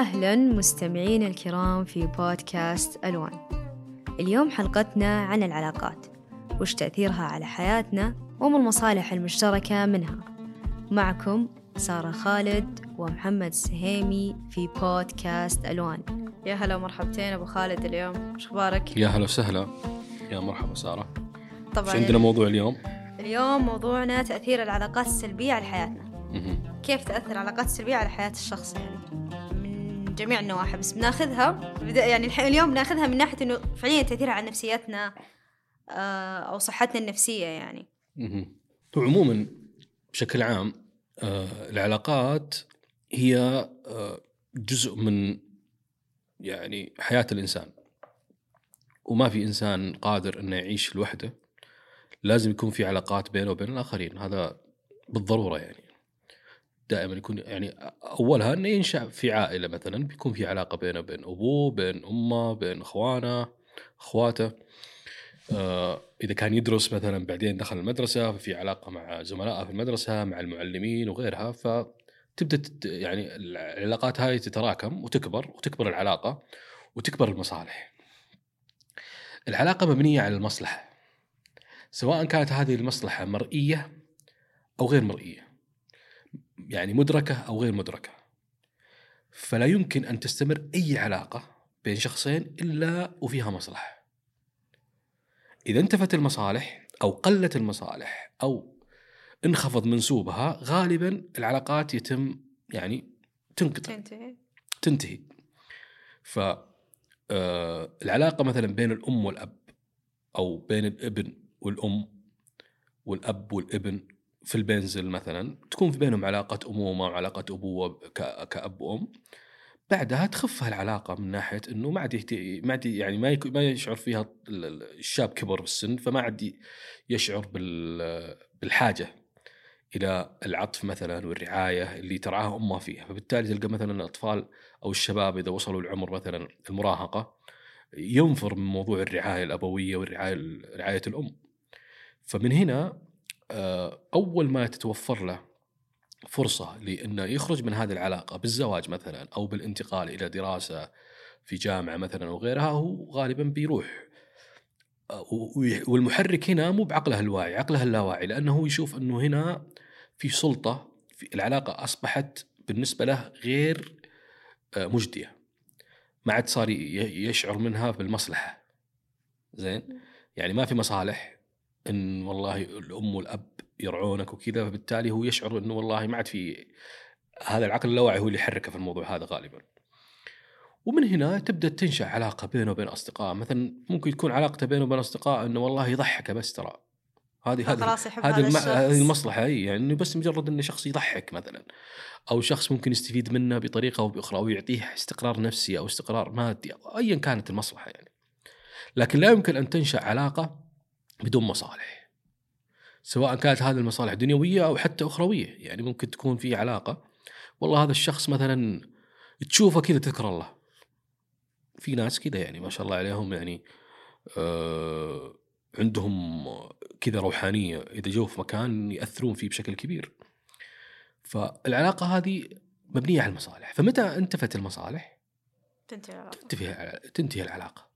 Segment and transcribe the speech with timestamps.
[0.00, 3.30] أهلا مستمعين الكرام في بودكاست ألوان.
[4.20, 6.06] اليوم حلقتنا عن العلاقات
[6.60, 10.16] وش تأثيرها على حياتنا وما المصالح المشتركة منها.
[10.90, 16.02] معكم سارة خالد ومحمد السهيمي في بودكاست ألوان.
[16.46, 19.66] يا هلا ومرحبتين أبو خالد اليوم شو أخبارك؟ يا هلا وسهلا.
[20.30, 21.06] يا مرحبا سارة.
[21.74, 21.92] طبعا.
[21.92, 22.76] شو عندنا موضوع اليوم؟
[23.20, 26.04] اليوم موضوعنا تأثير العلاقات السلبية على حياتنا.
[26.82, 29.00] كيف تأثر العلاقات السلبية على حياة الشخص يعني؟
[30.20, 35.14] جميع النواحي بس بناخذها يعني الح- اليوم بناخذها من ناحية إنه فعليا تأثيرها على نفسيتنا
[35.90, 37.86] آه، أو صحتنا النفسية يعني.
[38.96, 39.46] عموما
[40.12, 40.74] بشكل عام
[41.18, 42.54] آه العلاقات
[43.12, 43.36] هي
[43.86, 44.20] آه
[44.54, 45.38] جزء من
[46.40, 47.66] يعني حياة الإنسان.
[49.04, 51.34] وما في إنسان قادر إنه يعيش لوحده
[52.22, 54.18] لازم يكون في علاقات بينه وبين الآخرين.
[54.18, 54.56] هذا
[55.08, 55.89] بالضرورة يعني.
[56.90, 61.70] دائما يكون يعني أولها إنه ينشأ في عائلة مثلا بيكون في علاقة بينه وبين أبوه
[61.70, 63.46] بين أمه بين إخوانه
[64.00, 64.52] أخواته
[65.52, 70.40] آه، إذا كان يدرس مثلا بعدين دخل المدرسة ففي علاقة مع زملائه في المدرسة مع
[70.40, 76.42] المعلمين وغيرها فتبدأ يعني العلاقات هاي تتراكم وتكبر وتكبر العلاقة
[76.96, 77.92] وتكبر المصالح.
[79.48, 80.90] العلاقة مبنية على المصلحة.
[81.90, 83.90] سواء كانت هذه المصلحة مرئية
[84.80, 85.49] أو غير مرئية.
[86.70, 88.10] يعني مدركة أو غير مدركة.
[89.30, 91.42] فلا يمكن أن تستمر أي علاقة
[91.84, 94.04] بين شخصين إلا وفيها مصلحة.
[95.66, 98.76] إذا انتفت المصالح أو قلت المصالح أو
[99.44, 102.40] انخفض منسوبها غالبا العلاقات يتم
[102.72, 103.10] يعني
[103.56, 104.36] تنقطع تنتهي
[104.82, 105.20] تنتهي
[106.22, 106.38] ف
[107.30, 109.56] آه، العلاقة مثلا بين الأم والأب
[110.36, 112.08] أو بين الابن والأم
[113.06, 114.00] والأب والابن
[114.44, 118.00] في البنزل مثلا تكون في بينهم علاقة أمومة وعلاقه أبوة
[118.50, 119.12] كأب وأم.
[119.90, 124.26] بعدها تخف هالعلاقه من ناحية إنه ما عاد ما عاد يعني ما ما يشعر فيها
[124.48, 126.54] ال- ال- الشاب كبر بالسن فما عاد
[127.08, 129.08] يشعر بال بالحاجة
[129.96, 133.04] إلى العطف مثلا والرعاية اللي ترعاها امه فيها.
[133.04, 134.48] فبالتالي تلقى مثلا الأطفال
[134.84, 137.36] أو الشباب إذا وصلوا لعمر مثلا المراهقة
[137.96, 141.36] ينفر من موضوع الرعاية الأبوية والرعاية رعاية الأم.
[142.22, 143.02] فمن هنا
[144.14, 145.40] أول ما تتوفر له
[146.28, 150.90] فرصة لأنه يخرج من هذه العلاقة بالزواج مثلا أو بالانتقال إلى دراسة
[151.44, 153.86] في جامعة مثلا أو غيرها هو غالبا بيروح.
[155.10, 155.26] آه،
[155.88, 159.66] والمحرك هنا مو بعقله الواعي عقله اللاواعي لأنه هو يشوف إنه هنا
[160.18, 163.94] في سلطة في العلاقة أصبحت بالنسبة له غير
[164.76, 165.36] آه، مجدية.
[166.24, 168.64] ما عاد صار يشعر منها بالمصلحة.
[169.54, 170.00] زين؟
[170.36, 171.39] يعني ما في مصالح.
[171.88, 173.46] إن والله الأم والأب
[173.80, 176.66] يرعونك وكذا فبالتالي هو يشعر إنه والله ما عاد في
[177.46, 179.58] هذا العقل اللاواعي هو اللي يحركه في الموضوع هذا غالبا.
[180.84, 183.34] ومن هنا تبدأ تنشأ علاقة بينه وبين أصدقاء.
[183.34, 186.72] مثلا ممكن تكون علاقته بينه وبين أصدقاء إنه والله يضحكه بس ترى.
[187.46, 188.56] هذه هذه هذه الم...
[188.56, 191.62] هذه المصلحة إي يعني بس مجرد انه شخص يضحك مثلا.
[192.30, 196.72] أو شخص ممكن يستفيد منه بطريقة أو بأخرى أو يعطيه استقرار نفسي أو استقرار مادي
[196.72, 198.10] أو ايا كانت المصلحة يعني.
[198.96, 200.69] لكن لا يمكن أن تنشأ علاقة
[201.24, 202.10] بدون مصالح.
[203.02, 207.04] سواء كانت هذه المصالح دنيوية أو حتى أخروية يعني ممكن تكون في علاقة.
[207.60, 208.80] والله هذا الشخص مثلا
[209.48, 210.54] تشوفه كذا تذكر الله.
[211.78, 213.64] في ناس كذا يعني ما شاء الله عليهم يعني
[214.38, 215.34] آه
[215.78, 216.44] عندهم
[217.00, 220.12] كذا روحانية إذا جو في مكان يأثرون فيه بشكل كبير.
[221.22, 222.48] فالعلاقة هذه
[222.88, 223.74] مبنية على المصالح.
[223.74, 225.18] فمتى انتفت المصالح؟
[225.88, 226.38] تنتهي العلاقة.
[226.48, 227.90] تنتهي تنتهي العلاقة.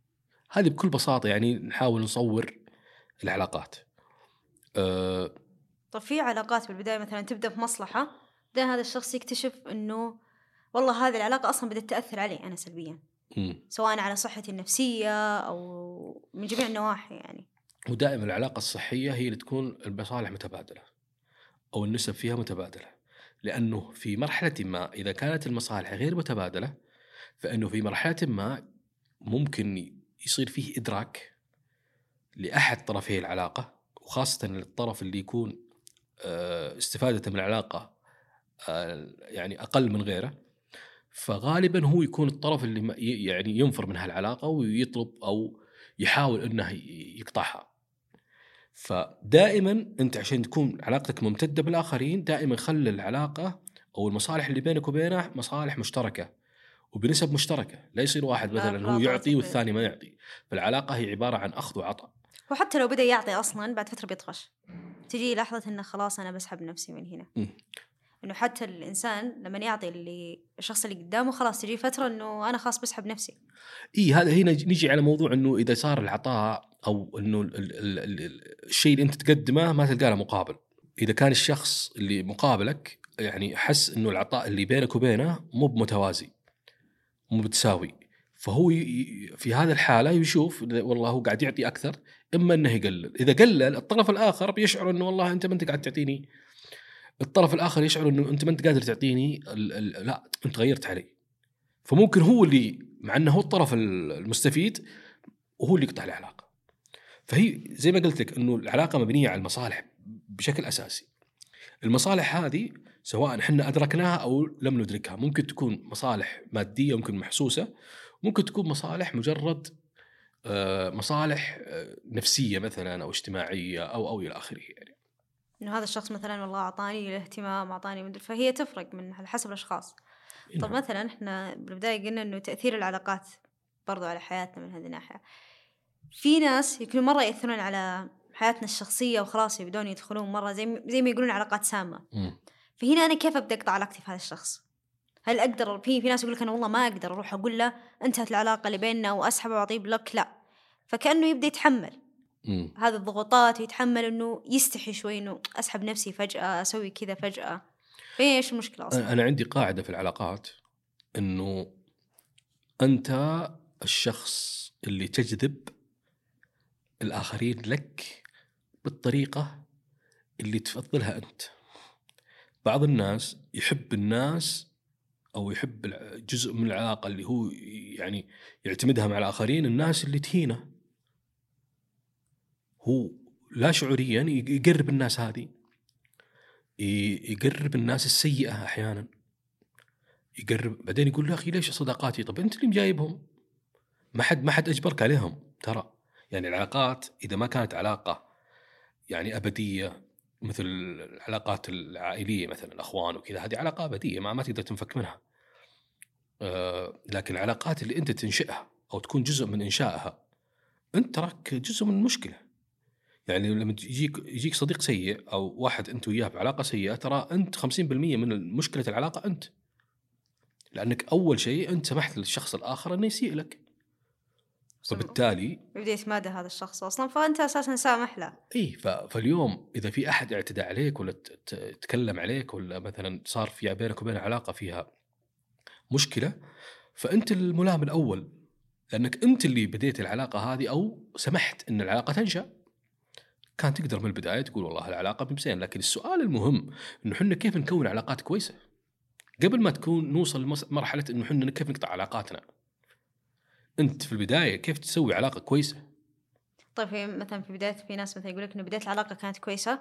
[0.51, 2.64] هذه بكل بساطة يعني نحاول نصور
[3.25, 3.77] العلاقات.
[4.77, 5.35] آه
[5.93, 8.09] طب في علاقات بالبداية مثلا تبدأ بمصلحة
[8.55, 10.19] بعدين هذا الشخص يكتشف إنه
[10.75, 12.99] والله هذه العلاقة أصلا بدأت تأثر علي أنا سلبيا.
[13.37, 13.63] مم.
[13.69, 17.47] سواء على صحتي النفسية أو من جميع النواحي يعني.
[17.89, 20.83] ودائما العلاقة الصحية هي اللي تكون المصالح متبادلة
[21.75, 22.87] أو النسب فيها متبادلة.
[23.43, 26.75] لأنه في مرحلة ما إذا كانت المصالح غير متبادلة
[27.39, 28.69] فإنه في مرحلة ما
[29.21, 29.97] ممكن
[30.27, 31.34] يصير فيه إدراك
[32.37, 35.59] لأحد طرفي العلاقة وخاصه الطرف اللي يكون
[36.25, 37.95] آه، استفادته من العلاقة
[38.69, 40.35] آه، يعني أقل من غيره
[41.11, 42.95] فغالبا هو يكون الطرف اللي
[43.25, 45.61] يعني ينفر من هالعلاقة ويطلب أو
[45.99, 46.71] يحاول إنه
[47.19, 47.69] يقطعها.
[48.75, 53.61] فدائما أنت عشان تكون علاقتك ممتدة بالآخرين دائما خلي العلاقة
[53.99, 56.31] أو المصالح اللي بينك وبينه مصالح مشتركة
[56.93, 60.15] وبنسب مشتركة، لا يصير واحد لا مثلا هو يعطي والثاني ما يعطي،
[60.51, 62.11] فالعلاقة هي عبارة عن أخذ وعطاء.
[62.51, 64.51] وحتى لو بدأ يعطي أصلا بعد فترة بيطفش
[65.09, 67.49] تجي لحظة إنه خلاص أنا بسحب نفسي من هنا.
[68.25, 72.81] إنه حتى الإنسان لما يعطي اللي الشخص اللي قدامه خلاص تجي فترة إنه أنا خلاص
[72.81, 73.37] بسحب نفسي.
[73.99, 78.21] إي هذا هنا نجي على موضوع إنه إذا صار العطاء أو إنه ال- ال- ال-
[78.21, 80.55] ال- الشيء اللي أنت تقدمه ما تلقى له مقابل.
[81.03, 86.31] إذا كان الشخص اللي مقابلك يعني حس إنه العطاء اللي بينك وبينه مو بمتوازي
[87.31, 87.95] مو بتساوي.
[88.45, 88.69] فهو
[89.37, 91.97] في هذه الحالة يشوف والله هو قاعد يعطي أكثر
[92.35, 93.13] إما إنه يقلل.
[93.21, 96.29] إذا قلل الطرف الآخر بيشعر إنه والله أنت ما أنت قاعد تعطيني.
[97.21, 99.41] الطرف الآخر يشعر إنه أنت ما أنت قادر تعطيني
[99.81, 101.07] لا أنت غيرت علي.
[101.85, 104.85] فممكن هو اللي مع إنه هو الطرف المستفيد
[105.59, 106.49] وهو اللي يقطع العلاقة.
[107.27, 109.85] فهي زي ما قلت لك إنه العلاقة مبنية على المصالح
[110.29, 111.09] بشكل أساسي.
[111.85, 112.69] المصالح هذه
[113.03, 117.69] سواء إحنا أدركناها أو لم ندركها ممكن تكون مصالح مادية ممكن محسوسة
[118.25, 119.69] ممكن تكون مصالح مجرد
[120.47, 124.97] آه، مصالح آه، نفسية مثلا أو اجتماعية أو أو إلى آخره يعني.
[125.63, 129.95] إنه هذا الشخص مثلا والله أعطاني الاهتمام أعطاني مدري فهي تفرق من على حسب الأشخاص.
[130.61, 130.73] طب نعم.
[130.73, 133.29] مثلا إحنا بالبداية قلنا إنه تأثير العلاقات
[133.89, 135.23] برضو على حياتنا من هذه الناحية.
[136.13, 141.11] في ناس يكونوا مرة يأثرون على حياتنا الشخصية وخلاص يبدون يدخلون مرة زي زي ما
[141.11, 142.05] يقولون علاقات سامة.
[142.13, 142.39] مم.
[142.77, 144.65] فهنا أنا كيف أبدأ أقطع علاقتي في هذا الشخص؟
[145.25, 147.73] هل أقدر؟ في في ناس يقول لك أنا والله ما أقدر أروح أقول له
[148.05, 150.29] انتهت العلاقة اللي بيننا وأسحب واعطيه بلوك لا.
[150.87, 151.93] فكأنه يبدأ يتحمل.
[152.45, 152.75] مم.
[152.77, 157.61] هذه الضغوطات ويتحمل إنه يستحي شوي إنه أسحب نفسي فجأة أسوي كذا فجأة.
[158.17, 160.49] فهي إيش المشكلة أصلا؟ أنا عندي قاعدة في العلاقات
[161.19, 161.67] إنه
[162.83, 163.41] أنت
[163.83, 165.69] الشخص اللي تجذب
[167.03, 168.23] الآخرين لك
[168.85, 169.65] بالطريقة
[170.41, 171.43] اللي تفضلها أنت.
[172.65, 174.74] بعض الناس يحب الناس
[175.37, 175.95] أو يحب
[176.29, 177.51] جزء من العلاقة اللي هو
[177.99, 178.29] يعني
[178.65, 180.67] يعتمدها مع الآخرين الناس اللي تهينه.
[182.83, 183.11] هو
[183.51, 185.49] لا شعوريا يقرب الناس هذه.
[186.79, 189.07] يقرب الناس السيئة أحيانا.
[190.39, 193.27] يقرب بعدين يقول له أخي ليش صداقاتي؟ طب أنت اللي مجايبهم.
[194.15, 195.93] ما حد ما حد أجبرك عليهم ترى.
[196.31, 198.25] يعني العلاقات إذا ما كانت علاقة
[199.11, 200.05] يعني أبدية
[200.45, 205.21] مثل العلاقات العائلية مثلا الأخوان وكذا هذه علاقة أبدية ما, ما تقدر تنفك منها.
[206.43, 210.25] آه لكن العلاقات اللي أنت تنشئها أو تكون جزء من إنشائها
[210.95, 212.35] أنت تراك جزء من المشكلة
[213.29, 217.81] يعني لما يجيك يجيك صديق سيء أو واحد أنت وياه بعلاقة سيئة ترى أنت 50%
[217.81, 219.45] من مشكلة العلاقة أنت.
[220.73, 223.59] لأنك أول شيء أنت سمحت للشخص الآخر إنه يسيء لك.
[224.85, 228.33] فبالتالي يبدأ يتمادى هذا الشخص أصلا فأنت أساسا سامح له.
[228.57, 228.73] إي
[229.11, 231.13] فاليوم إذا في أحد اعتدى عليك ولا
[231.81, 234.91] تكلم عليك ولا مثلا صار في بينك وبين علاقة فيها
[235.91, 236.33] مشكلة
[236.95, 238.29] فأنت الملام الأول
[238.93, 242.53] لأنك أنت اللي بديت العلاقة هذه أو سمحت إن العلاقة تنشأ.
[243.59, 246.71] كان تقدر من البداية تقول والله العلاقة بزين لكن السؤال المهم
[247.07, 248.55] إنه إحنا كيف نكون علاقات كويسة؟
[249.43, 252.41] قبل ما تكون نوصل لمرحله إنه إحنا كيف نقطع علاقاتنا؟
[253.81, 255.77] أنت في البداية كيف تسوي علاقة كويسة
[256.75, 259.81] طيب في مثلا في بداية في ناس مثلا يقول لك إنه بداية العلاقة كانت كويسة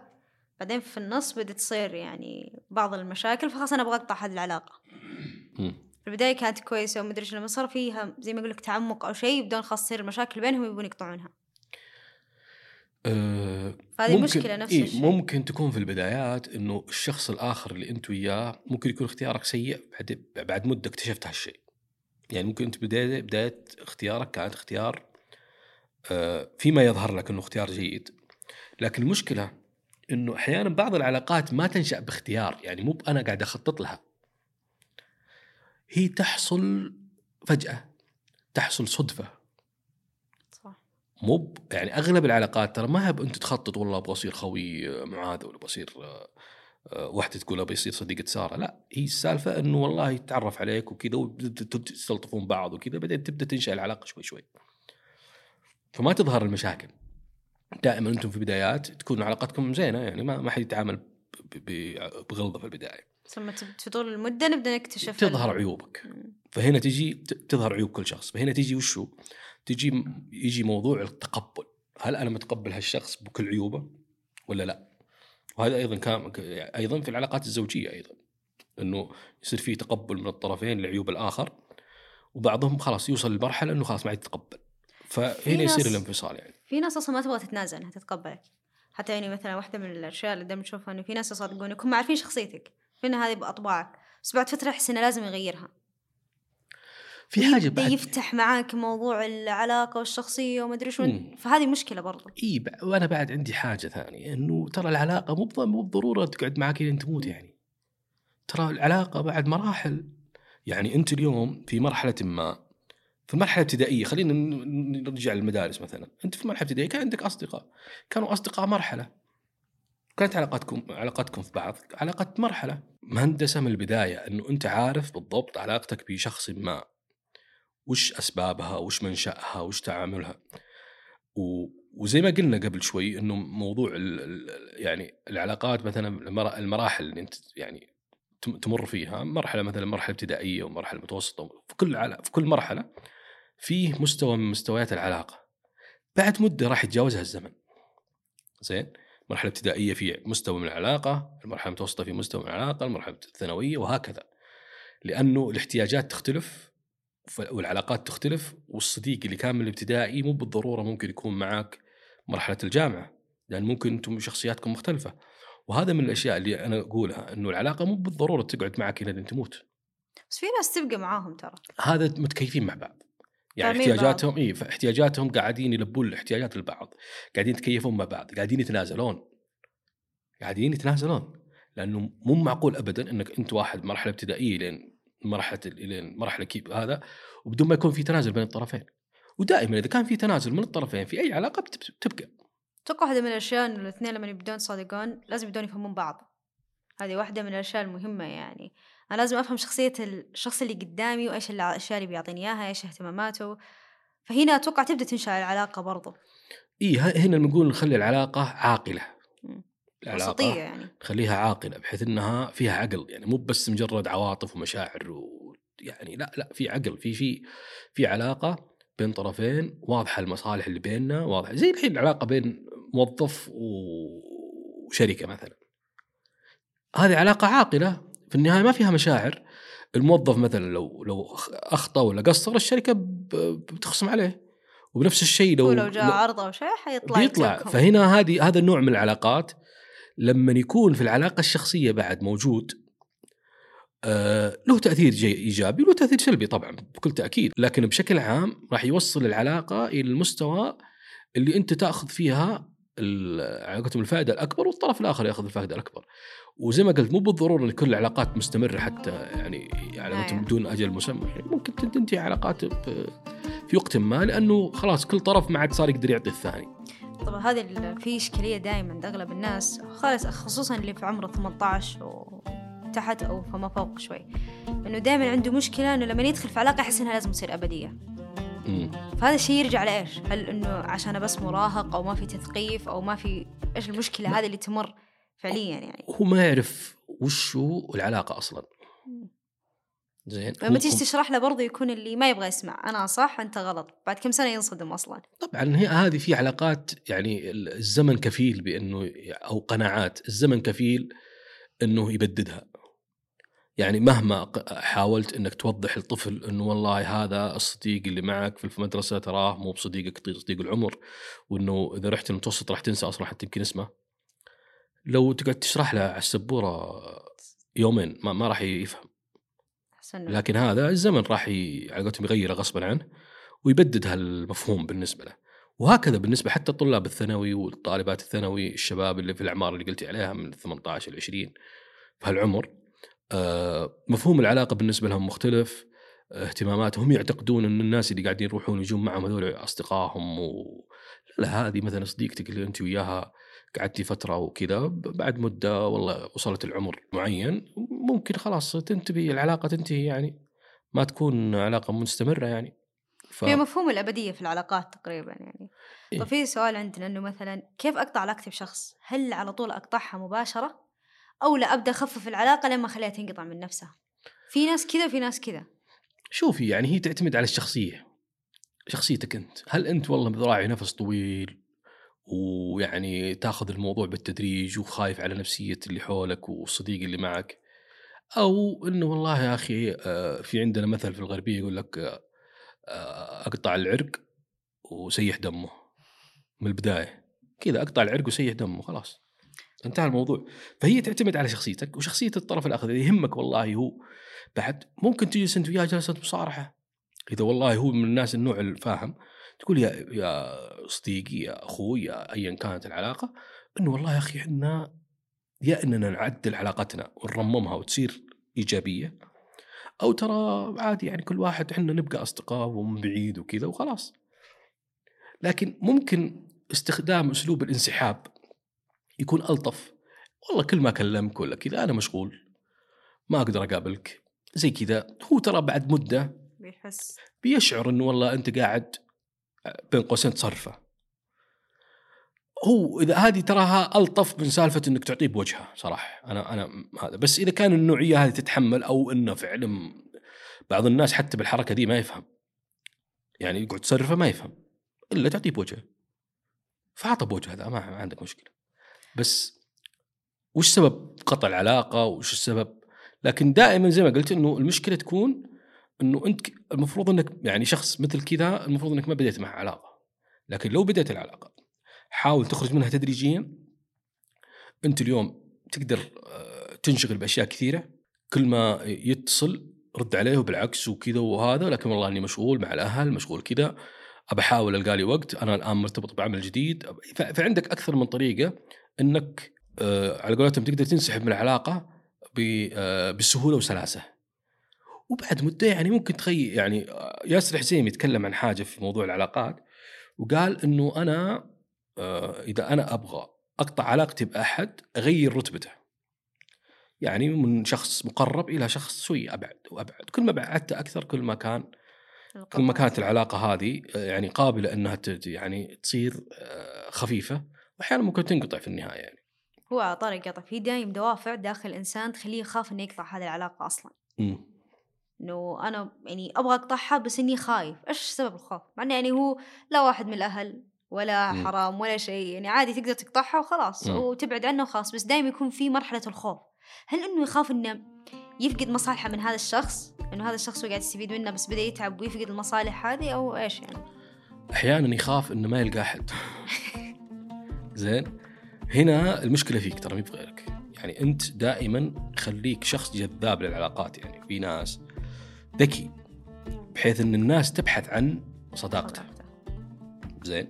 [0.59, 4.81] بعدين في النص بدت تصير يعني بعض المشاكل فخلاص أنا أبغى أقطع هذه العلاقة.
[6.03, 9.13] في البداية كانت كويسة ومدري إيش لما صار فيها زي ما يقول لك تعمق أو
[9.13, 11.29] شيء يبدون خلاص تصير المشاكل بينهم يبون يقطعونها
[13.05, 17.89] أه فهذه ممكن- مشكله نفس إيه الشيء ممكن تكون في البدايات إنه الشخص الآخر اللي
[17.89, 21.59] أنت وياه ممكن يكون اختيارك سيء بعد بعد مدة اكتشفت هالشيء.
[22.31, 25.01] يعني ممكن أنت بدايه بداية اختيارك كانت اختيار
[26.11, 28.09] آه فيما يظهر لك إنه اختيار جيد.
[28.81, 29.51] لكن المشكلة
[30.11, 33.99] إنه أحيانا بعض العلاقات ما تنشأ باختيار، يعني مو أنا قاعد أخطط لها.
[35.89, 36.93] هي تحصل
[37.47, 37.85] فجأة
[38.53, 39.27] تحصل صدفة
[40.63, 40.79] صح
[41.21, 45.55] مو يعني أغلب العلاقات ترى ما هي أنت تخطط والله أبغى أصير خوي معاذ ولا
[45.55, 46.27] أبغى
[46.87, 48.55] آه، واحدة تقول أبغى يصير صديقة سارة.
[48.55, 54.05] لا هي السالفة إنه والله يتعرف عليك وكذا وتستلطفون بعض وكذا بعدين تبدأ تنشأ العلاقة
[54.05, 54.43] شوي شوي.
[55.93, 56.87] فما تظهر المشاكل.
[57.83, 60.99] دائما أنتم في بدايات تكون علاقتكم زينة يعني ما ما حد يتعامل
[62.29, 63.13] بغلظة في البداية.
[63.27, 66.03] ثم في طول المدة نبدأ نكتشف تظهر عيوبك.
[66.51, 67.13] فهنا تجي
[67.49, 68.31] تظهر عيوب كل شخص.
[68.31, 69.07] فهنا تجي وشو؟
[69.65, 71.63] تجي يجي موضوع التقبل.
[72.01, 73.89] هل أنا متقبل هالشخص بكل عيوبه
[74.47, 74.92] ولا لا؟
[75.57, 76.31] وهذا أيضا كان
[76.75, 78.09] أيضا في العلاقات الزوجية أيضا
[78.79, 79.09] إنه
[79.43, 81.49] يصير في تقبل من الطرفين لعيوب الآخر
[82.33, 84.57] وبعضهم خلاص يوصل لمرحلة إنه خلاص ما يتقبل.
[85.05, 86.53] في فهنا يصير الانفصال يعني.
[86.65, 88.41] في ناس أصلا ما تبغى تتنازل إنها تتقبلك
[88.93, 92.15] حتى يعني مثلا واحدة من الأشياء اللي دائما نشوفها إنه في ناس يصدقون يكونوا عارفين
[92.15, 95.69] شخصيتك في إن هذه بأطباعك بس بعد فترة يحس إنه لازم يغيرها.
[97.33, 97.91] في حاجة بعد.
[97.91, 101.07] يفتح معاك موضوع العلاقة والشخصية وما أدري شو.
[101.37, 102.29] فهذه مشكلة برضو.
[102.43, 106.81] إي ب- وأنا بعد عندي حاجة ثانية إنه ترى العلاقة مو مو بالضروره تقعد معك
[106.81, 107.55] لين تموت يعني.
[108.47, 110.05] ترى العلاقة بعد مراحل.
[110.65, 112.59] يعني أنت اليوم في مرحلة ما
[113.27, 114.33] في المرحله الابتدائيه خلينا
[115.01, 116.07] نرجع للمدارس مثلا.
[116.25, 117.65] أنت في مرحلة ابتدائية كان عندك أصدقاء.
[118.09, 119.07] كانوا أصدقاء مرحلة.
[120.17, 122.79] كانت علاقاتكم علاقاتكم في بعض علاقات مرحلة.
[123.03, 126.83] مهندسة من البداية إنه أنت عارف بالضبط علاقتك بشخص ما.
[127.85, 130.35] وش أسبابها وش منشأها وش تعاملها.
[131.97, 134.49] وزي ما قلنا قبل شوي إنه موضوع ال ال
[134.81, 137.95] يعني العلاقات مثلا المرا- المراحل اللي أنت يعني
[138.41, 142.89] تم- تمر فيها مرحلة مثلا مرحلة ابتدائية ومرحلة متوسطة في كل في كل مرحلة
[143.57, 145.43] فيه مستوى من مستويات العلاقة.
[146.15, 147.51] بعد مدة راح يتجاوزها الزمن.
[148.61, 148.93] زين؟
[149.25, 154.23] المرحله الابتدائيه في مستوى من العلاقة المرحلة المتوسطة في مستوى من العلاقة المرحلة الثانوية وهكذا.
[155.03, 156.72] لأنه الاحتياجات تختلف
[157.51, 161.79] والعلاقات تختلف والصديق اللي كان من الابتدائي مو بالضرورة ممكن يكون معك
[162.27, 163.13] مرحلة الجامعة
[163.49, 165.13] لأن ممكن أنتم شخصياتكم مختلفة.
[165.67, 169.65] وهذا من الأشياء اللي أنا أقولها إنه العلاقة مو بالضرورة تقعد معك إلى أن تموت.
[170.29, 171.55] بس في ناس تبقى معاهم ترى.
[171.81, 173.03] هذا متكيفين مع بعض.
[173.55, 176.93] يعني احتياجاتهم إي فاحتياجاتهم قاعدين يلبون الاحتياجات البعض
[177.35, 179.25] قاعدين يتكيفون مع بعض قاعدين يتنازلون.
[180.41, 181.33] قاعدين يتنازلون.
[181.77, 184.92] لأنه مو معقول ابدا إنك أنت واحد مرحلة ابتدائية لين
[185.25, 187.01] مرحلة لين مرحلة كيف هذا
[187.45, 188.85] وبدون ما يكون في تنازل بين الطرفين.
[189.37, 192.29] ودائما إذا كان في تنازل من الطرفين في أي علاقة بت- بتبقى.
[192.85, 196.33] أتوقع واحدة من الأشياء انه الاثنين لما يبدون يصادقون لازم يبدون يفهمون بعض.
[197.01, 198.73] هذه واحدة من الأشياء المهمة يعني.
[199.11, 203.57] أنا لازم أفهم شخصية الشخص اللي قدامي وإيش الاشياء اللي بيعطيني إياها إيش اهتماماته.
[204.25, 206.13] فهنا أتوقع تبدأ تنشأ العلاقة برضو.
[206.81, 209.01] إي هنا نقول نخلي العلاقة عاقلة.
[210.03, 210.87] العلاقة وسطية يعني.
[211.01, 216.31] نخليها عاقلة بحيث إنها فيها عقل يعني مو بس مجرد عواطف ومشاعر و يعني لا
[216.37, 217.41] لا في عقل في في
[217.93, 223.51] في علاقة بين طرفين واضحة المصالح اللي بيننا واضحة زي الحين العلاقة بين موظف
[224.89, 225.57] وشركه مثلا.
[226.95, 229.43] هذه علاقة عاقلة في النهاية ما فيها مشاعر.
[229.95, 232.93] الموظف مثلا لو لو أخطأ ولا قصر الشركة
[233.73, 234.43] بتخصم عليه.
[234.93, 237.53] وبنفس الشيء لو ولو جاء عرض أو شيء حيطلع بيطلع.
[237.53, 237.71] يتركهم.
[237.71, 239.51] فهنا هذه هذا النوع من العلاقات.
[240.17, 242.71] لما يكون في العلاقة الشخصية بعد موجود
[244.03, 249.25] آه له تأثير إيجابي وله تأثير سلبي طبعا بكل تأكيد لكن بشكل عام راح يوصل
[249.25, 250.77] العلاقة إلى المستوى
[251.35, 256.05] اللي أنت تأخذ فيها على الفائدة الأكبر والطرف الآخر يأخذ الفائدة الأكبر
[256.57, 259.67] وزي ما قلت مو بالضرورة إن كل العلاقات مستمرة حتى يعني
[259.97, 260.41] على أيوة.
[260.41, 262.65] بدون أجل مسمى يعني ممكن تنتهي علاقات
[263.67, 266.67] في وقت ما لأنه خلاص كل طرف ما عاد صار يقدر يعطي الثاني
[267.25, 272.03] طبعا هذه ال- في إشكالية دائما عند أغلب الناس خالص خصوصا اللي في عمره 18
[272.85, 274.25] وتحت أو فما فوق شوي.
[274.67, 277.95] إنه دائما عنده مشكلة إنه لما يدخل في علاقة يحس إنها لازم تصير أبدية.
[278.67, 278.91] مم.
[279.17, 283.15] فهذا الشيء يرجع لإيش؟ هل إنه عشان بس مراهق أو ما في تثقيف أو ما
[283.15, 284.93] في إيش المشكلة هذه اللي تمر
[285.37, 288.63] فعليا يعني؟ هو ما يعرف وش هو العلاقة أصلا.
[290.25, 290.53] زين.
[290.63, 292.89] لما تيجي تشرح له برضه يكون اللي ما يبغى يسمع.
[292.89, 293.89] أنا صح؟ أنت غلط.
[294.07, 299.59] بعد كم سنة ينصدم أصلا؟ طبعا هي هذه في علاقات يعني الزمن كفيل بأنه أو
[299.59, 300.27] قناعات.
[300.27, 301.09] الزمن كفيل
[301.81, 302.65] إنه يبددها.
[303.77, 309.57] يعني مهما حاولت إنك توضح للطفل إنه والله هذا الصديق اللي معك في المدرسة تراه
[309.57, 310.97] مو بصديقك صديق العمر
[311.49, 313.89] وإنه إذا رحت المتوسط راح تنسى أصلا حتى يمكن اسمه
[315.05, 317.01] لو تقعد تشرح له على السبورة
[317.75, 319.12] يومين ما, ما راح يفهم.
[320.15, 323.07] انه لكن هذا الزمن راح ي- على قولتهم يغيره غصبا عنه
[323.65, 325.35] ويبدد هالمفهوم بالنسبة له.
[325.79, 330.51] وهكذا بالنسبة حتى طلاب الثانوي والطالبات الثانوي الشباب اللي في الأعمار اللي قلتي عليها من
[330.51, 331.53] 18 ل 20
[332.19, 332.69] في هالعمر
[333.31, 335.85] آه، مفهوم العلاقة بالنسبة لهم مختلف.
[336.31, 340.65] اهتماماتهم يعتقدون إن الناس اللي قاعدين يروحون يجون معهم هذول أصدقائهم و...
[341.37, 343.31] لا هذه مثلا صديقتك اللي أنت وياها
[343.79, 347.73] قعدتي فترة وكذا بعد مدة والله وصلت العمر معين
[348.09, 350.39] ممكن خلاص تنتهي العلاقة تنتهي يعني
[350.93, 352.77] ما تكون علاقة مستمرة يعني
[353.29, 353.45] ف...
[353.45, 355.69] في مفهوم الأبدية في العلاقات تقريبا يعني
[356.13, 356.19] إيه.
[356.19, 360.83] طيب في سؤال عندنا إنه مثلا كيف أقطع علاقتي بشخص؟ هل على طول أقطعها مباشرة؟
[361.43, 363.95] أو لا أبدأ أخفف العلاقة لما أخليها تنقطع من نفسها؟
[364.49, 365.63] في ناس كذا وفي ناس كذا
[366.31, 368.07] شوفي يعني هي تعتمد على الشخصية
[368.87, 371.63] شخصيتك أنت هل أنت والله ذراعي نفس طويل
[372.73, 377.59] ويعني تاخذ الموضوع بالتدريج وخايف على نفسية اللي حولك والصديق اللي معك.
[378.37, 382.19] أو إنه والله يا أخي آه، في عندنا مثل في الغربية يقول لك آه،
[382.87, 384.09] آه، أقطع العرق
[384.91, 385.69] وسيح دمه
[386.61, 387.23] من البداية.
[387.59, 389.23] كذا أقطع العرق وسيح دمه خلاص.
[389.85, 390.45] انتهى الموضوع.
[390.81, 392.89] فهي تعتمد على شخصيتك وشخصية الطرف الآخر.
[392.89, 393.91] إذا يهمك والله هو
[394.55, 396.77] بعد ممكن تجلس أنت وياه جلسة مصارحة.
[397.31, 399.15] إذا والله هو من الناس النوع الفاهم
[399.59, 400.57] تقول يا يا
[400.87, 403.33] صديقي يا أخوي يا ايا كانت العلاقة
[403.79, 404.93] إنه والله يا أخي إحنا
[405.61, 408.23] يا إننا نعدل علاقتنا ونرممها وتصير
[408.57, 409.17] إيجابية
[410.01, 414.13] أو ترى عادي يعني كل واحد إحنا نبقى أصدقاء ومن بعيد وكذا وخلاص.
[415.41, 418.27] لكن ممكن استخدام أسلوب الانسحاب
[419.19, 419.93] يكون ألطف.
[420.49, 422.39] والله كل ما كلمك ولا كذا أنا مشغول
[423.29, 425.07] ما أقدر أقابلك زي كذا.
[425.33, 427.17] هو ترى بعد مدة بيحس.
[427.43, 428.95] بيشعر إنه والله أنت قاعد
[429.91, 430.79] بين قوسين تصرفه.
[432.65, 436.31] هو إذا هذه تراها ألطف من سالفة إنك تعطيه بوجهه صراحة.
[436.31, 437.15] أنا أنا هذا.
[437.15, 439.93] بس إذا كان النوعية هذه تتحمل أو إنه فعلا
[440.69, 442.23] بعض الناس حتى بالحركة دي ما يفهم.
[443.39, 444.51] يعني يقعد تصرفه ما يفهم.
[445.11, 445.83] إلا تعطيه بوجهه.
[446.95, 448.53] فأعطى بوجه هذا ما عندك مشكلة.
[449.15, 449.59] بس
[450.55, 452.79] وش سبب قطع العلاقة؟ وش السبب؟
[453.23, 455.52] لكن دائما زي ما قلت إنه المشكلة تكون
[456.01, 459.93] إنه أنت المفروض إنك يعني شخص مثل كذا المفروض إنك ما بديت معه علاقة.
[460.49, 461.53] لكن لو بديت العلاقة
[462.09, 463.51] حاول تخرج منها تدريجيا.
[464.85, 467.89] أنت اليوم تقدر آه، تنشغل بأشياء كثيرة.
[468.33, 471.69] كل ما يتصل رد عليه وبالعكس وكذا وهذا.
[471.69, 473.75] لكن والله إني مشغول مع الأهل مشغول كذا.
[474.29, 475.35] أبى أحاول ألقى لي وقت.
[475.35, 476.85] أنا الآن مرتبط بعمل جديد.
[477.35, 478.53] فعندك أكثر من طريقة
[479.01, 481.89] إنك آه، على قولتهم تقدر تنسحب من العلاقة
[482.39, 484.12] آه، بسهولة وسلاسة.
[485.13, 486.85] وبعد مدة يعني ممكن تخيل يعني
[487.25, 489.55] ياسر حسين يتكلم عن حاجة في موضوع العلاقات
[490.17, 491.49] وقال إنه أنا
[491.97, 493.27] آه، إذا أنا أبغى
[493.59, 495.69] أقطع علاقتي بأحد أغير رتبته.
[497.01, 500.01] يعني من شخص مقرب إلى شخص شوي أبعد وأبعد.
[500.15, 501.63] كل ما بعدت أكثر كل ما كان
[502.53, 507.43] كل ما كانت العلاقة هذه آه، يعني قابلة إنها يعني تصير آه، خفيفة
[507.79, 509.23] واحيانا ممكن تنقطع في النهاية يعني.
[509.73, 513.65] هو على طاري قطع في دايم دوافع داخل الإنسان تخليه يخاف إنه يقطع هذه العلاقة
[513.65, 513.91] أصلا.
[515.23, 517.75] إنه أنا يعني أبغى أقطعها بس إني خايف.
[517.87, 519.37] إيش سبب الخوف؟ مع إنه يعني هو
[519.69, 521.33] لا واحد من الأهل ولا.
[521.33, 522.27] حرام ولا شيء.
[522.27, 523.95] يعني عادي تقدر تقطعها وخلاص م.
[523.95, 526.37] وتبعد عنه وخلاص بس دائما يكون في مرحلة الخوف.
[526.87, 527.81] هل إنه يخاف إنه
[528.39, 532.01] يفقد مصالحه من هذا الشخص؟ إنه هذا الشخص هو قاعد يستفيد منه بس بدأ يتعب
[532.01, 533.77] ويفقد المصالح هذه أو إيش يعني؟
[534.51, 536.11] أحيانا يخاف إنه ما يلقى أحد.
[537.75, 538.17] زين؟
[538.75, 540.45] هنا المشكلة فيك ترى مي بغيرك.
[540.77, 544.79] يعني أنت دائما خليك شخص جذاب للعلاقات يعني في ناس
[545.57, 545.89] ذكي
[546.75, 548.19] بحيث إن الناس تبحث عن
[548.55, 549.01] صداقته.
[550.23, 550.47] زين؟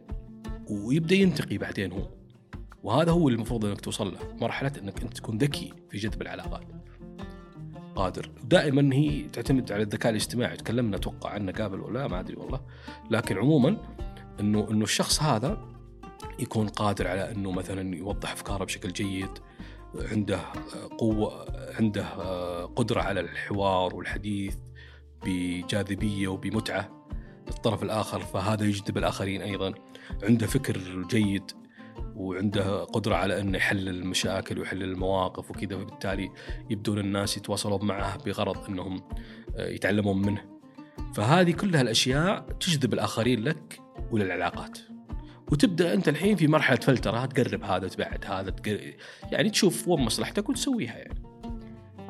[0.69, 2.09] ويبدأ ينتقي بعدين هو.
[2.83, 6.67] وهذا هو المفروض إنك توصل له مرحلة إنك أنت تكون ذكي في جذب العلاقات.
[7.95, 8.31] قادر.
[8.43, 10.57] دائما هي تعتمد على الذكاء الاجتماعي.
[10.57, 12.61] تكلمنا أتوقع عنه قبل ولا ما أدري والله.
[13.11, 13.77] لكن عموما
[14.39, 15.65] إنه إنه الشخص هذا
[16.39, 19.29] يكون قادر على إنه مثلا يوضح أفكاره بشكل جيد
[19.95, 20.39] عنده
[20.97, 21.45] قوة
[21.79, 22.05] عنده
[22.65, 24.55] قدرة على الحوار والحديث.
[25.25, 27.03] بجاذبية وبمتعة
[27.47, 29.73] الطرف الآخر فهذا يجذب الآخرين أيضا.
[30.23, 31.51] عنده فكر جيد
[32.15, 36.31] وعنده قدرة على أنه يحل المشاكل ويحل المواقف وكذا فبالتالي
[36.69, 39.01] يبدون الناس يتواصلون معه بغرض أنهم
[39.57, 40.41] آه، يتعلمون منه.
[41.13, 43.79] فهذه كلها الأشياء تجذب الآخرين لك
[44.11, 44.79] وللعلاقات.
[45.51, 48.93] وتبدأ أنت الحين في مرحلة فلترة تقرب هذا تبعد هذا تقرب
[49.31, 51.22] يعني تشوف وين مصلحتك وتسويها يعني.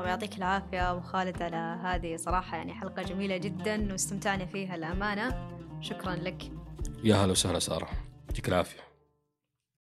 [0.03, 5.49] طب يعطيك العافية أبو خالد على هذه صراحة يعني حلقة جميلة جدا واستمتعنا فيها الأمانة
[5.81, 6.51] شكرا لك.
[7.03, 7.87] يا هلا وسهلا سارة.
[8.29, 8.79] يعطيك العافية.